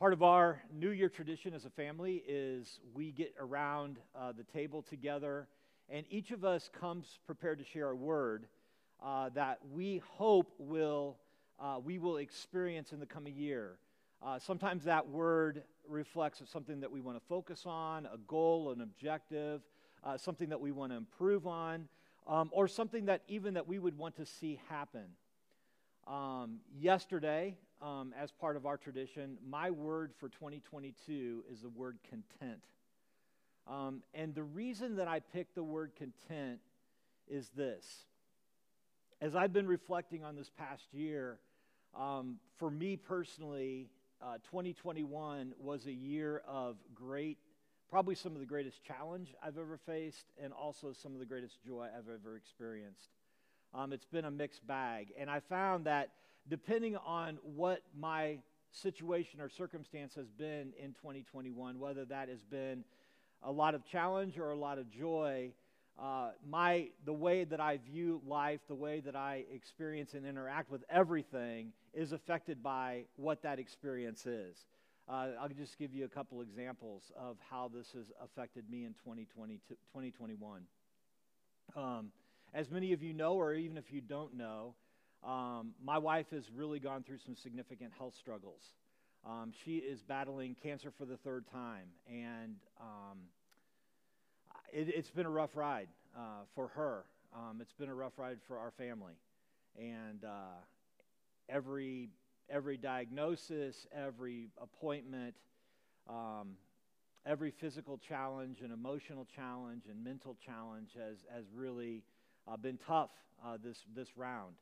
[0.00, 4.44] Part of our New Year tradition as a family is we get around uh, the
[4.44, 5.46] table together,
[5.90, 8.46] and each of us comes prepared to share a word
[9.04, 11.18] uh, that we hope will
[11.60, 13.76] uh, we will experience in the coming year.
[14.22, 18.80] Uh, sometimes that word reflects something that we want to focus on, a goal, an
[18.80, 19.60] objective,
[20.02, 21.86] uh, something that we want to improve on,
[22.26, 25.04] um, or something that even that we would want to see happen.
[26.06, 31.98] Um, yesterday, um, as part of our tradition, my word for 2022 is the word
[32.08, 32.62] content.
[33.66, 36.60] Um, and the reason that I picked the word content
[37.28, 37.86] is this.
[39.20, 41.38] As I've been reflecting on this past year,
[41.94, 43.88] um, for me personally,
[44.22, 47.38] uh, 2021 was a year of great,
[47.90, 51.62] probably some of the greatest challenge I've ever faced, and also some of the greatest
[51.64, 53.10] joy I've ever experienced.
[53.72, 55.12] Um, it's been a mixed bag.
[55.18, 56.10] And I found that
[56.48, 58.38] depending on what my
[58.72, 62.84] situation or circumstance has been in 2021, whether that has been
[63.42, 65.52] a lot of challenge or a lot of joy,
[66.00, 70.70] uh, my the way that I view life, the way that I experience and interact
[70.70, 74.66] with everything, is affected by what that experience is.
[75.08, 78.94] Uh, I'll just give you a couple examples of how this has affected me in
[78.94, 80.62] 2020 2021.
[81.76, 82.12] Um,
[82.54, 84.74] as many of you know, or even if you don't know,
[85.26, 88.62] um, my wife has really gone through some significant health struggles.
[89.26, 93.18] Um, she is battling cancer for the third time, and um,
[94.72, 97.04] it, has been a rough ride uh, for her.
[97.34, 99.12] Um, it's been a rough ride for our family,
[99.78, 100.62] and uh,
[101.50, 102.08] every
[102.48, 105.34] every diagnosis, every appointment,
[106.08, 106.56] um,
[107.26, 112.02] every physical challenge, and emotional challenge, and mental challenge has has really
[112.50, 113.10] uh, been tough
[113.44, 114.54] uh, this this round.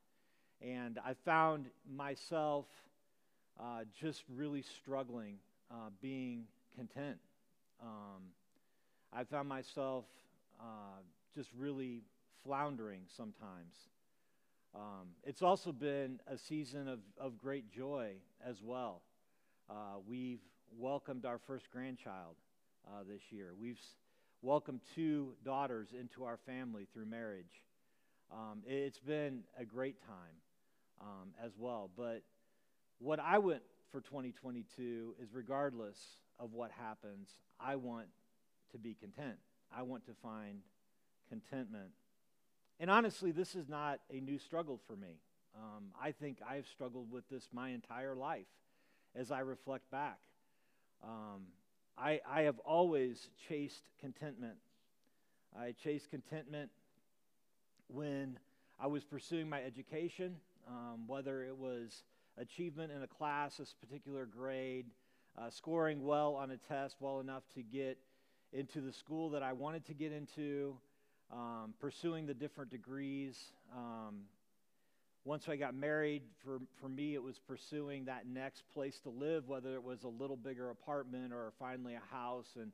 [0.60, 2.66] And I found myself
[3.60, 5.36] uh, just really struggling
[5.70, 7.18] uh, being content.
[7.82, 8.32] Um,
[9.12, 10.04] I found myself
[10.60, 11.00] uh,
[11.34, 12.02] just really
[12.44, 13.74] floundering sometimes.
[14.74, 19.02] Um, it's also been a season of, of great joy as well.
[19.70, 20.40] Uh, we've
[20.76, 22.36] welcomed our first grandchild
[22.86, 23.52] uh, this year.
[23.58, 23.80] We've
[24.42, 27.64] welcomed two daughters into our family through marriage.
[28.32, 30.36] Um, it's been a great time
[31.00, 31.90] um, as well.
[31.96, 32.22] But
[32.98, 35.98] what I want for 2022 is regardless
[36.38, 37.28] of what happens,
[37.60, 38.06] I want
[38.72, 39.38] to be content.
[39.74, 40.60] I want to find
[41.28, 41.90] contentment.
[42.80, 45.20] And honestly, this is not a new struggle for me.
[45.56, 48.46] Um, I think I've struggled with this my entire life
[49.16, 50.18] as I reflect back.
[51.02, 51.46] Um,
[51.96, 54.58] I, I have always chased contentment.
[55.58, 56.70] I chased contentment
[57.88, 58.38] when
[58.78, 60.36] I was pursuing my education
[60.68, 62.02] um, whether it was
[62.36, 64.86] achievement in a class, a particular grade,
[65.36, 67.98] uh, scoring well on a test well enough to get
[68.52, 70.76] into the school that I wanted to get into,
[71.32, 73.38] um, pursuing the different degrees.
[73.76, 74.22] Um,
[75.24, 79.46] once I got married, for, for me, it was pursuing that next place to live,
[79.48, 82.72] whether it was a little bigger apartment or finally a house and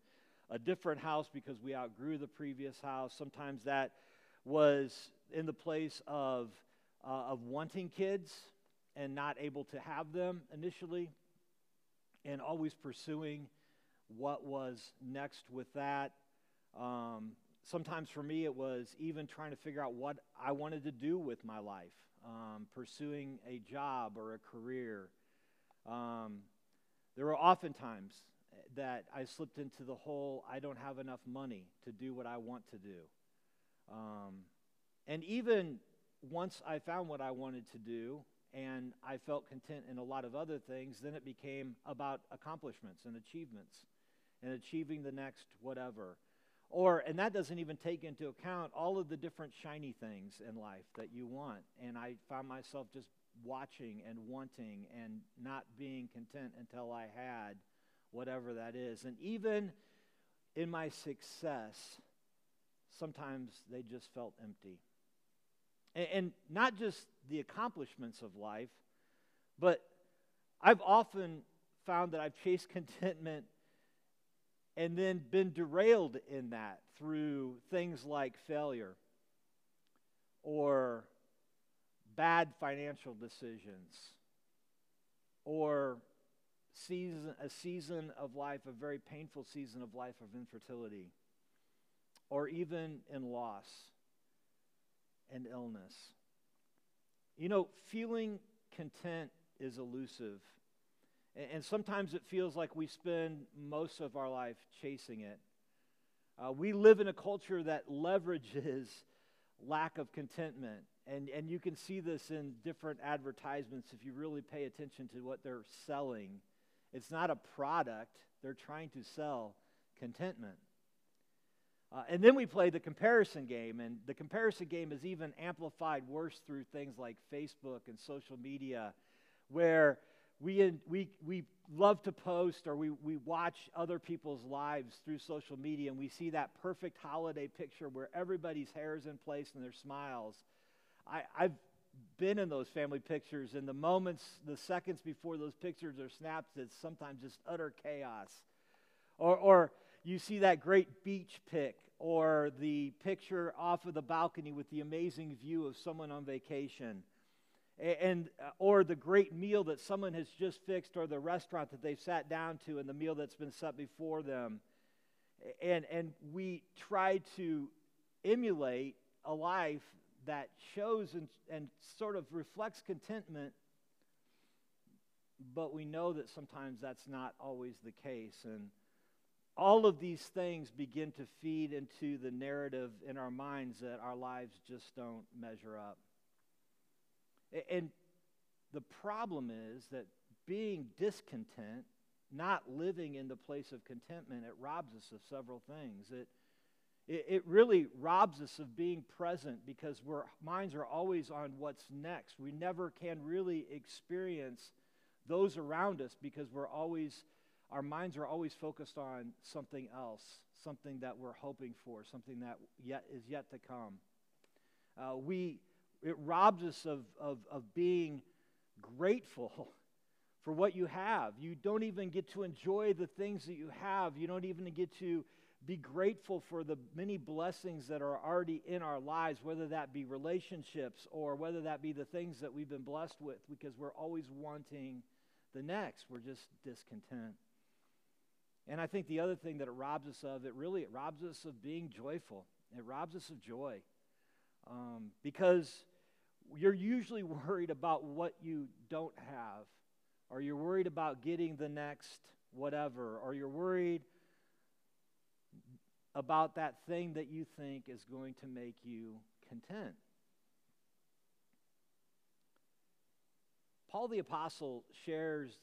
[0.50, 3.12] a different house because we outgrew the previous house.
[3.16, 3.93] Sometimes that
[4.44, 6.50] was in the place of
[7.06, 8.32] uh, of wanting kids
[8.97, 11.10] and not able to have them initially,
[12.25, 13.47] and always pursuing
[14.09, 16.12] what was next with that.
[16.78, 17.32] Um,
[17.65, 21.19] sometimes for me, it was even trying to figure out what I wanted to do
[21.19, 21.92] with my life,
[22.25, 25.09] um, pursuing a job or a career.
[25.86, 26.38] Um,
[27.16, 28.15] there were often times
[28.76, 32.38] that I slipped into the whole I don't have enough money to do what I
[32.38, 33.00] want to do.
[33.92, 34.34] Um,
[35.06, 35.78] and even
[36.30, 38.20] once I found what I wanted to do
[38.52, 43.04] and I felt content in a lot of other things, then it became about accomplishments
[43.04, 43.74] and achievements
[44.42, 46.16] and achieving the next whatever.
[46.70, 50.56] Or, and that doesn't even take into account all of the different shiny things in
[50.56, 51.60] life that you want.
[51.84, 53.08] And I found myself just
[53.44, 57.56] watching and wanting and not being content until I had
[58.10, 59.04] whatever that is.
[59.04, 59.72] And even
[60.56, 62.00] in my success,
[62.98, 64.78] sometimes they just felt empty.
[65.94, 68.68] And, and not just the accomplishments of life,
[69.58, 69.80] but
[70.60, 71.42] I've often
[71.86, 73.44] found that I've chased contentment
[74.76, 78.96] and then been derailed in that through things like failure
[80.42, 81.04] or
[82.16, 84.12] bad financial decisions
[85.44, 85.98] or
[86.72, 91.12] season, a season of life, a very painful season of life of infertility,
[92.30, 93.68] or even in loss
[95.32, 95.94] and illness.
[97.36, 98.38] You know, feeling
[98.76, 100.41] content is elusive.
[101.53, 105.41] And, sometimes it feels like we spend most of our life chasing it.
[106.38, 108.88] Uh, we live in a culture that leverages
[109.66, 110.82] lack of contentment.
[111.06, 115.20] And, and you can see this in different advertisements if you really pay attention to
[115.20, 116.41] what they're selling.
[116.92, 119.56] It's not a product, they're trying to sell
[119.98, 120.56] contentment.
[121.94, 126.02] Uh, and then we play the comparison game, and the comparison game is even amplified
[126.08, 128.92] worse through things like Facebook and social media,
[129.48, 129.98] where
[130.41, 131.44] we, we, we
[131.76, 136.08] love to post or we, we watch other people's lives through social media, and we
[136.08, 140.34] see that perfect holiday picture where everybody's hair is in place and their smiles.
[141.06, 141.52] I, I've
[142.18, 146.56] been in those family pictures, and the moments, the seconds before those pictures are snapped,
[146.56, 148.30] it's sometimes just utter chaos.
[149.16, 149.72] Or, or
[150.04, 154.80] you see that great beach pic or the picture off of the balcony with the
[154.80, 157.03] amazing view of someone on vacation.
[157.80, 161.83] And uh, or the great meal that someone has just fixed or the restaurant that
[161.83, 164.60] they've sat down to and the meal that's been set before them.
[165.60, 167.68] And and we try to
[168.24, 169.83] emulate a life
[170.27, 171.68] that shows and, and
[171.98, 173.53] sort of reflects contentment
[175.54, 178.34] but we know that sometimes that's not always the case.
[178.45, 178.68] And
[179.56, 184.16] all of these things begin to feed into the narrative in our minds that our
[184.16, 185.98] lives just don't measure up.
[187.71, 187.91] And
[188.72, 190.06] the problem is that
[190.47, 191.84] being discontent,
[192.33, 196.10] not living in the place of contentment, it robs us of several things.
[196.10, 196.27] It,
[197.06, 202.41] it, really robs us of being present because our minds are always on what's next.
[202.41, 204.72] We never can really experience
[205.28, 207.24] those around us because we're always
[207.71, 210.22] our minds are always focused on something else,
[210.63, 213.95] something that we're hoping for, something that yet is yet to come.
[214.99, 215.59] Uh, we,
[216.03, 218.22] it robs us of, of, of being
[218.97, 219.72] grateful
[220.45, 221.33] for what you have.
[221.39, 224.16] You don't even get to enjoy the things that you have.
[224.16, 225.25] You don't even get to
[225.66, 230.05] be grateful for the many blessings that are already in our lives, whether that be
[230.05, 234.25] relationships or whether that be the things that we've been blessed with, because we're always
[234.31, 235.03] wanting
[235.55, 236.05] the next.
[236.11, 237.34] We're just discontent.
[238.69, 241.22] And I think the other thing that it robs us of, it really it robs
[241.22, 242.47] us of being joyful.
[242.77, 243.81] It robs us of joy.
[244.71, 245.84] Um, because
[246.57, 249.66] you're usually worried about what you don't have,
[250.31, 252.21] or you're worried about getting the next
[252.53, 254.03] whatever, or you're worried
[256.14, 259.16] about that thing that you think is going to make you
[259.49, 259.95] content.
[263.90, 265.59] Paul the Apostle shares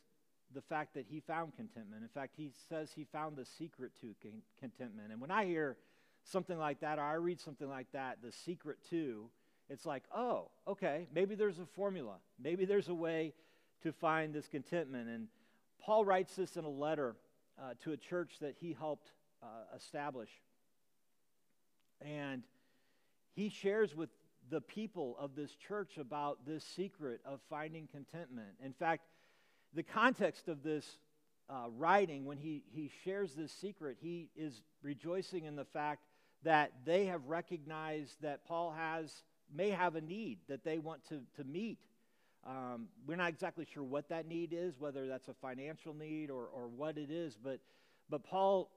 [0.53, 2.03] the fact that he found contentment.
[2.03, 5.12] In fact, he says he found the secret to con- contentment.
[5.12, 5.77] And when I hear
[6.24, 9.30] something like that, or I read something like that, the secret to,
[9.69, 12.15] it's like, oh, okay, maybe there's a formula.
[12.39, 13.33] Maybe there's a way
[13.83, 15.07] to find this contentment.
[15.07, 15.27] And
[15.80, 17.15] Paul writes this in a letter
[17.62, 19.12] uh, to a church that he helped
[19.42, 20.30] uh, establish.
[22.01, 22.44] And
[23.33, 24.09] he shares with
[24.50, 28.50] the people of this church about this secret of finding contentment.
[28.63, 29.03] In fact,
[29.73, 30.97] the context of this
[31.50, 36.06] uh, writing, when he, he shares this secret, he is rejoicing in the fact
[36.44, 39.23] that they have recognized that Paul has
[39.53, 41.77] may have a need that they want to, to meet.
[42.47, 46.45] Um, we're not exactly sure what that need is, whether that's a financial need or,
[46.45, 47.60] or what it is, but,
[48.10, 48.72] but Paul,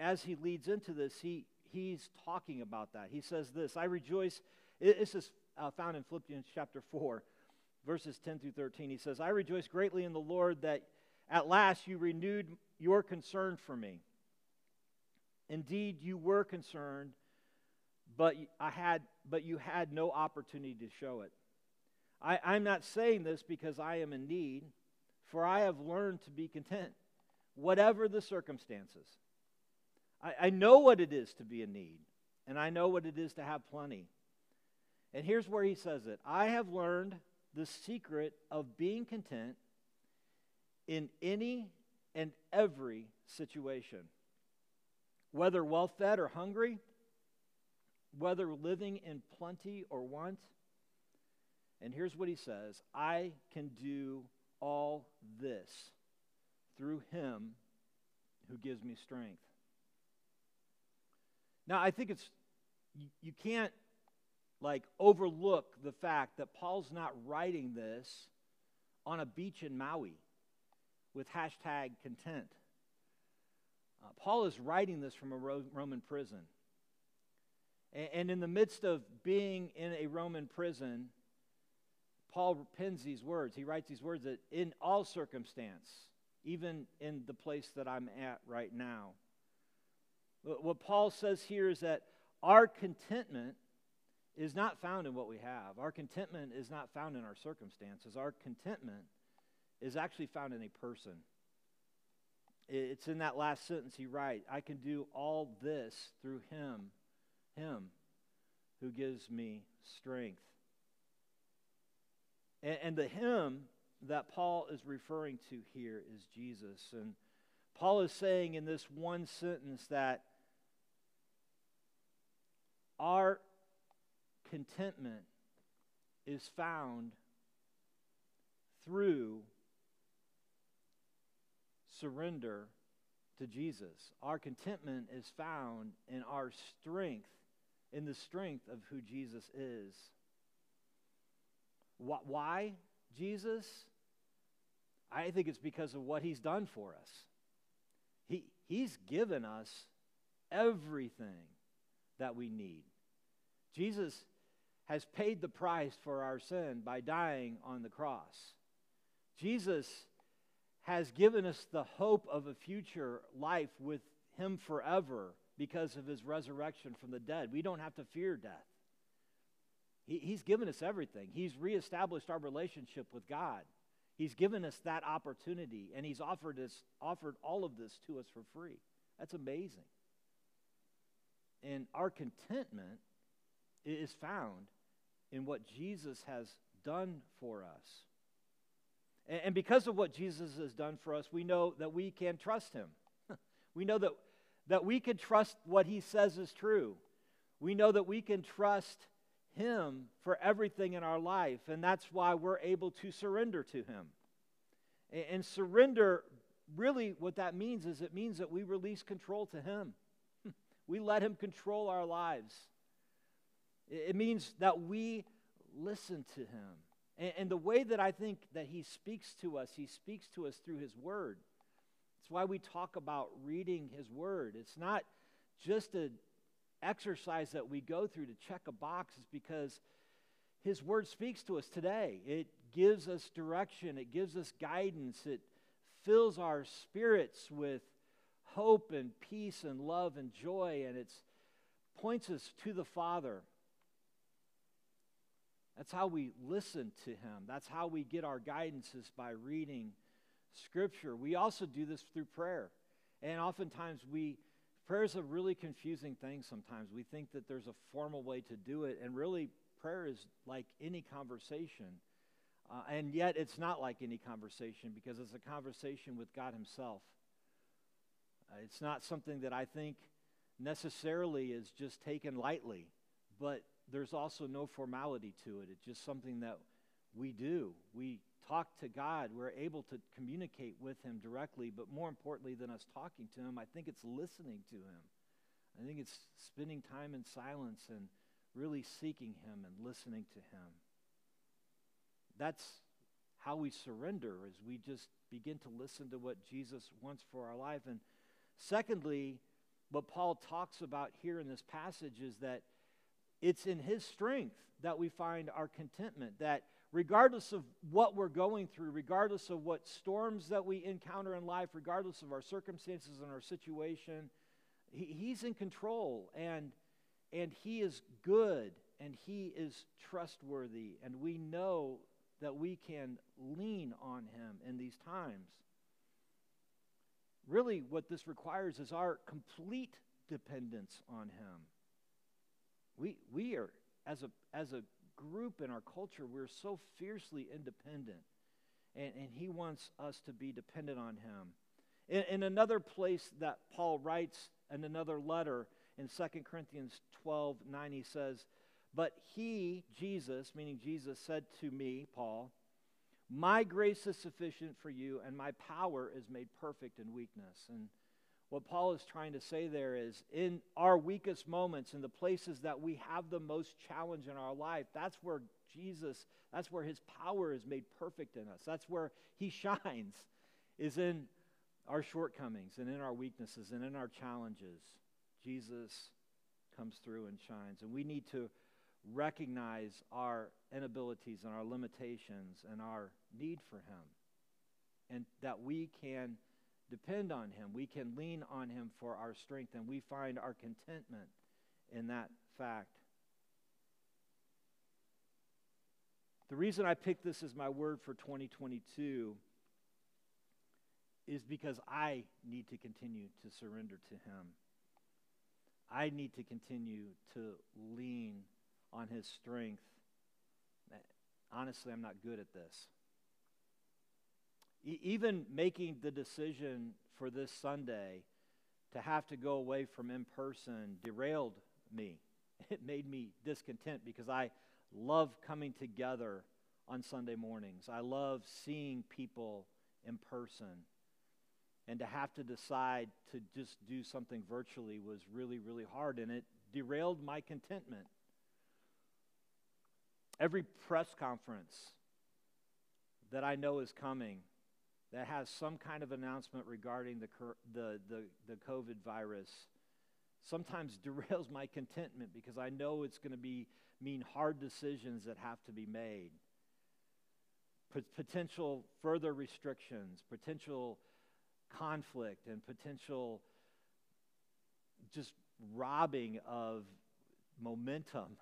[0.00, 3.08] as he leads into this, he, he's talking about that.
[3.10, 4.40] He says this I rejoice.
[4.80, 7.22] This is uh, found in Philippians chapter 4
[7.86, 8.90] verses 10 through 13.
[8.90, 10.82] He says, I rejoice greatly in the Lord that
[11.30, 12.46] at last you renewed
[12.78, 14.00] your concern for me.
[15.48, 17.10] Indeed, you were concerned,
[18.16, 21.32] but I had but you had no opportunity to show it.
[22.20, 24.64] I, I'm not saying this because I am in need,
[25.26, 26.92] for I have learned to be content,
[27.54, 29.06] whatever the circumstances.
[30.22, 31.98] I, I know what it is to be in need,
[32.46, 34.06] and I know what it is to have plenty.
[35.14, 37.16] And here's where he says it I have learned
[37.54, 39.56] the secret of being content
[40.86, 41.70] in any
[42.14, 44.00] and every situation.
[45.32, 46.78] Whether well fed or hungry,
[48.18, 50.38] whether living in plenty or want.
[51.80, 54.24] And here's what he says I can do
[54.60, 55.08] all
[55.40, 55.70] this
[56.76, 57.50] through him
[58.50, 59.40] who gives me strength.
[61.66, 62.28] Now, I think it's,
[62.94, 63.72] you, you can't
[64.62, 68.28] like overlook the fact that Paul's not writing this
[69.04, 70.18] on a beach in Maui
[71.14, 72.46] with hashtag content.
[74.02, 76.42] Uh, Paul is writing this from a Ro- Roman prison.
[77.92, 81.06] And, and in the midst of being in a Roman prison,
[82.32, 83.54] Paul pens these words.
[83.54, 85.90] He writes these words that in all circumstance,
[86.44, 89.10] even in the place that I'm at right now.
[90.44, 92.02] What Paul says here is that
[92.42, 93.54] our contentment
[94.36, 95.78] is not found in what we have.
[95.78, 98.16] Our contentment is not found in our circumstances.
[98.16, 99.04] Our contentment
[99.80, 101.12] is actually found in a person.
[102.68, 106.90] It's in that last sentence he writes, I can do all this through him,
[107.56, 107.90] him
[108.80, 109.64] who gives me
[109.98, 110.40] strength.
[112.62, 113.62] And, and the him
[114.08, 116.80] that Paul is referring to here is Jesus.
[116.92, 117.12] And
[117.78, 120.22] Paul is saying in this one sentence that
[122.98, 123.40] our
[124.52, 125.22] contentment
[126.26, 127.12] is found
[128.84, 129.40] through
[132.00, 132.68] surrender
[133.38, 133.96] to Jesus.
[134.22, 137.30] Our contentment is found in our strength,
[137.94, 139.94] in the strength of who Jesus is.
[141.96, 142.74] Why
[143.16, 143.64] Jesus?
[145.10, 147.08] I think it's because of what he's done for us.
[148.28, 149.70] He, he's given us
[150.50, 151.46] everything
[152.18, 152.82] that we need.
[153.74, 154.14] Jesus
[154.92, 158.36] has paid the price for our sin by dying on the cross.
[159.38, 159.88] Jesus
[160.82, 164.02] has given us the hope of a future life with
[164.36, 167.48] him forever because of his resurrection from the dead.
[167.50, 168.52] We don't have to fear death.
[170.06, 171.28] He, he's given us everything.
[171.32, 173.62] He's reestablished our relationship with God.
[174.18, 178.26] He's given us that opportunity, and He's offered us offered all of this to us
[178.34, 178.78] for free.
[179.18, 179.88] That's amazing.
[181.64, 183.00] And our contentment
[183.86, 184.66] is found
[185.32, 186.46] in what Jesus has
[186.84, 188.04] done for us.
[189.44, 192.72] And because of what Jesus has done for us, we know that we can trust
[192.72, 192.88] him.
[193.74, 194.10] we know that,
[194.68, 196.96] that we can trust what he says is true.
[197.60, 199.06] We know that we can trust
[199.54, 204.06] him for everything in our life, and that's why we're able to surrender to Him.
[205.12, 206.24] And, and surrender,
[206.74, 209.92] really, what that means is it means that we release control to Him.
[210.86, 212.54] we let Him control our lives.
[213.92, 215.24] It, means that we
[215.76, 216.76] listen to Him.
[217.18, 220.46] And, and the way that I think that He speaks to us, He speaks to
[220.46, 221.38] us through His Word.
[222.22, 224.56] It's why we talk about reading His Word.
[224.58, 225.02] It's not
[225.60, 226.10] just a
[226.82, 229.80] exercise that we go through to check a box it's because
[230.64, 232.20] His Word speaks to us today.
[232.26, 235.40] It gives us direction, it gives us guidance, it
[236.04, 237.82] fills our spirits with
[238.44, 241.12] hope and peace and love and joy, and it
[241.98, 243.42] points us to the Father.
[245.76, 247.44] That's how we listen to Him.
[247.48, 249.92] That's how we get our guidances by reading
[250.52, 251.16] Scripture.
[251.16, 252.70] We also do this through prayer.
[253.22, 254.38] And oftentimes we
[254.86, 256.90] Prayer is a really confusing thing sometimes.
[256.94, 259.48] We think that there's a formal way to do it, and really,
[259.80, 261.86] prayer is like any conversation.
[262.70, 267.00] Uh, and yet, it's not like any conversation because it's a conversation with God Himself.
[268.50, 269.96] Uh, it's not something that I think
[270.58, 272.88] necessarily is just taken lightly,
[273.40, 275.68] but there's also no formality to it.
[275.70, 276.58] It's just something that
[277.14, 277.74] we do.
[277.94, 282.70] We talk to God, we're able to communicate with Him directly, but more importantly than
[282.70, 285.02] us talking to Him, I think it's listening to Him.
[285.80, 288.08] I think it's spending time in silence and
[288.54, 290.68] really seeking Him and listening to Him.
[292.38, 292.64] That's
[293.38, 297.56] how we surrender, as we just begin to listen to what Jesus wants for our
[297.56, 297.82] life.
[297.88, 298.00] And
[298.58, 299.36] secondly,
[299.90, 302.62] what Paul talks about here in this passage is that
[303.42, 308.68] it's in His strength that we find our contentment, that regardless of what we're going
[308.68, 313.30] through, regardless of what storms that we encounter in life, regardless of our circumstances and
[313.30, 314.30] our situation,
[314.90, 316.70] he, He's in control and,
[317.32, 320.98] and He is good and He is trustworthy.
[321.04, 321.98] And we know
[322.40, 325.48] that we can lean on Him in these times.
[327.48, 329.96] Really, what this requires is our complete
[330.28, 331.66] dependence on Him.
[332.96, 333.70] We, we are,
[334.06, 334.82] as a, as a
[335.16, 338.20] group in our culture, we're so fiercely independent.
[338.96, 341.54] And, and he wants us to be dependent on him.
[342.08, 345.66] In, in another place that Paul writes in another letter
[345.98, 348.46] in 2 Corinthians 12 9, he says,
[348.94, 352.50] But he, Jesus, meaning Jesus, said to me, Paul,
[353.30, 357.68] My grace is sufficient for you, and my power is made perfect in weakness.
[357.68, 357.88] And
[358.52, 362.60] what Paul is trying to say there is in our weakest moments, in the places
[362.60, 365.40] that we have the most challenge in our life, that's where
[365.72, 368.60] Jesus, that's where his power is made perfect in us.
[368.66, 370.16] That's where he shines,
[370.78, 371.24] is in
[371.88, 374.82] our shortcomings and in our weaknesses and in our challenges.
[375.42, 376.10] Jesus
[376.76, 377.80] comes through and shines.
[377.80, 378.50] And we need to
[379.14, 384.04] recognize our inabilities and our limitations and our need for him.
[385.08, 386.36] and that we can
[386.92, 387.70] depend on Him.
[387.72, 391.28] We can lean on Him for our strength, and we find our contentment
[391.90, 392.98] in that fact.
[396.50, 399.34] The reason I picked this as my word for 2022
[401.26, 404.52] is because I need to continue to surrender to Him.
[405.90, 407.54] I need to continue to
[407.96, 408.40] lean
[408.92, 409.82] on His strength.
[411.54, 412.86] Honestly, I'm not good at this.
[414.84, 418.24] Even making the decision for this Sunday
[418.92, 421.54] to have to go away from in person derailed
[421.94, 422.18] me.
[422.70, 424.50] It made me discontent because I
[424.94, 426.44] love coming together
[426.88, 427.88] on Sunday mornings.
[427.92, 429.66] I love seeing people
[430.06, 430.86] in person.
[431.88, 436.30] And to have to decide to just do something virtually was really, really hard, and
[436.30, 438.06] it derailed my contentment.
[440.38, 441.74] Every press conference
[443.32, 444.38] that I know is coming
[445.12, 447.28] that has some kind of announcement regarding the,
[447.74, 449.50] the, the, the COVID virus
[450.48, 453.66] sometimes derails my contentment because I know it's going to be
[454.00, 456.30] mean hard decisions that have to be made.
[458.16, 460.98] Potential further restrictions, potential
[461.78, 463.42] conflict, and potential
[465.14, 465.32] just
[465.74, 466.84] robbing of
[467.60, 468.38] momentum.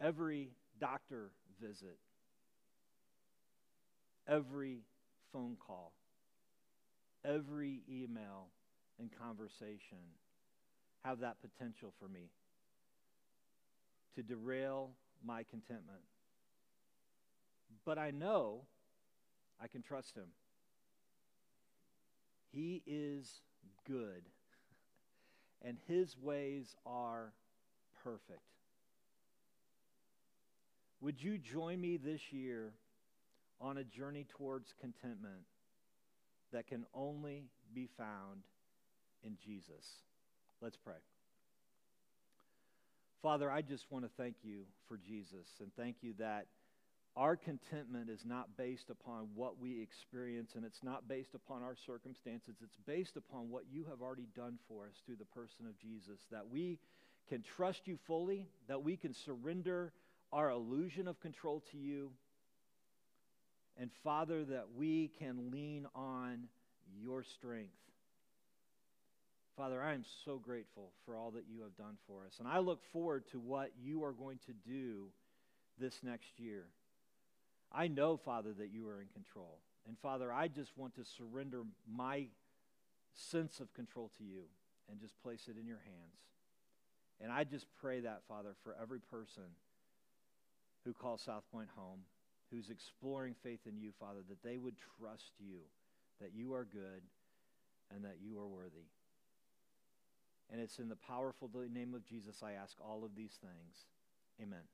[0.00, 0.50] Every
[0.80, 1.98] doctor visit,
[4.28, 4.80] every
[5.32, 5.92] phone call,
[7.24, 8.48] every email
[8.98, 9.98] and conversation
[11.04, 12.30] have that potential for me
[14.14, 14.90] to derail
[15.24, 16.00] my contentment.
[17.84, 18.62] But I know
[19.60, 20.28] I can trust him.
[22.52, 23.40] He is
[23.86, 24.22] good,
[25.62, 27.32] and his ways are
[28.04, 28.40] perfect.
[31.00, 32.74] Would you join me this year
[33.62, 35.46] on a journey towards contentment
[36.52, 38.42] that can only be found
[39.22, 39.86] in Jesus?
[40.60, 41.00] Let's pray.
[43.22, 46.46] Father, I just want to thank you for Jesus and thank you that
[47.14, 51.76] our contentment is not based upon what we experience and it's not based upon our
[51.86, 52.56] circumstances.
[52.62, 56.18] It's based upon what you have already done for us through the person of Jesus.
[56.30, 56.78] That we
[57.28, 59.92] can trust you fully, that we can surrender
[60.32, 62.10] our illusion of control to you.
[63.78, 66.48] And Father, that we can lean on
[67.00, 67.72] your strength.
[69.56, 72.36] Father, I am so grateful for all that you have done for us.
[72.38, 75.08] And I look forward to what you are going to do
[75.78, 76.64] this next year.
[77.70, 79.58] I know, Father, that you are in control.
[79.86, 82.26] And Father, I just want to surrender my
[83.14, 84.44] sense of control to you
[84.90, 86.20] and just place it in your hands.
[87.20, 89.44] And I just pray that, Father, for every person
[90.84, 92.00] who calls South Point home,
[92.52, 95.60] who's exploring faith in you, Father, that they would trust you,
[96.20, 97.02] that you are good,
[97.94, 98.86] and that you are worthy.
[100.50, 103.86] And it's in the powerful name of Jesus I ask all of these things.
[104.40, 104.64] Amen.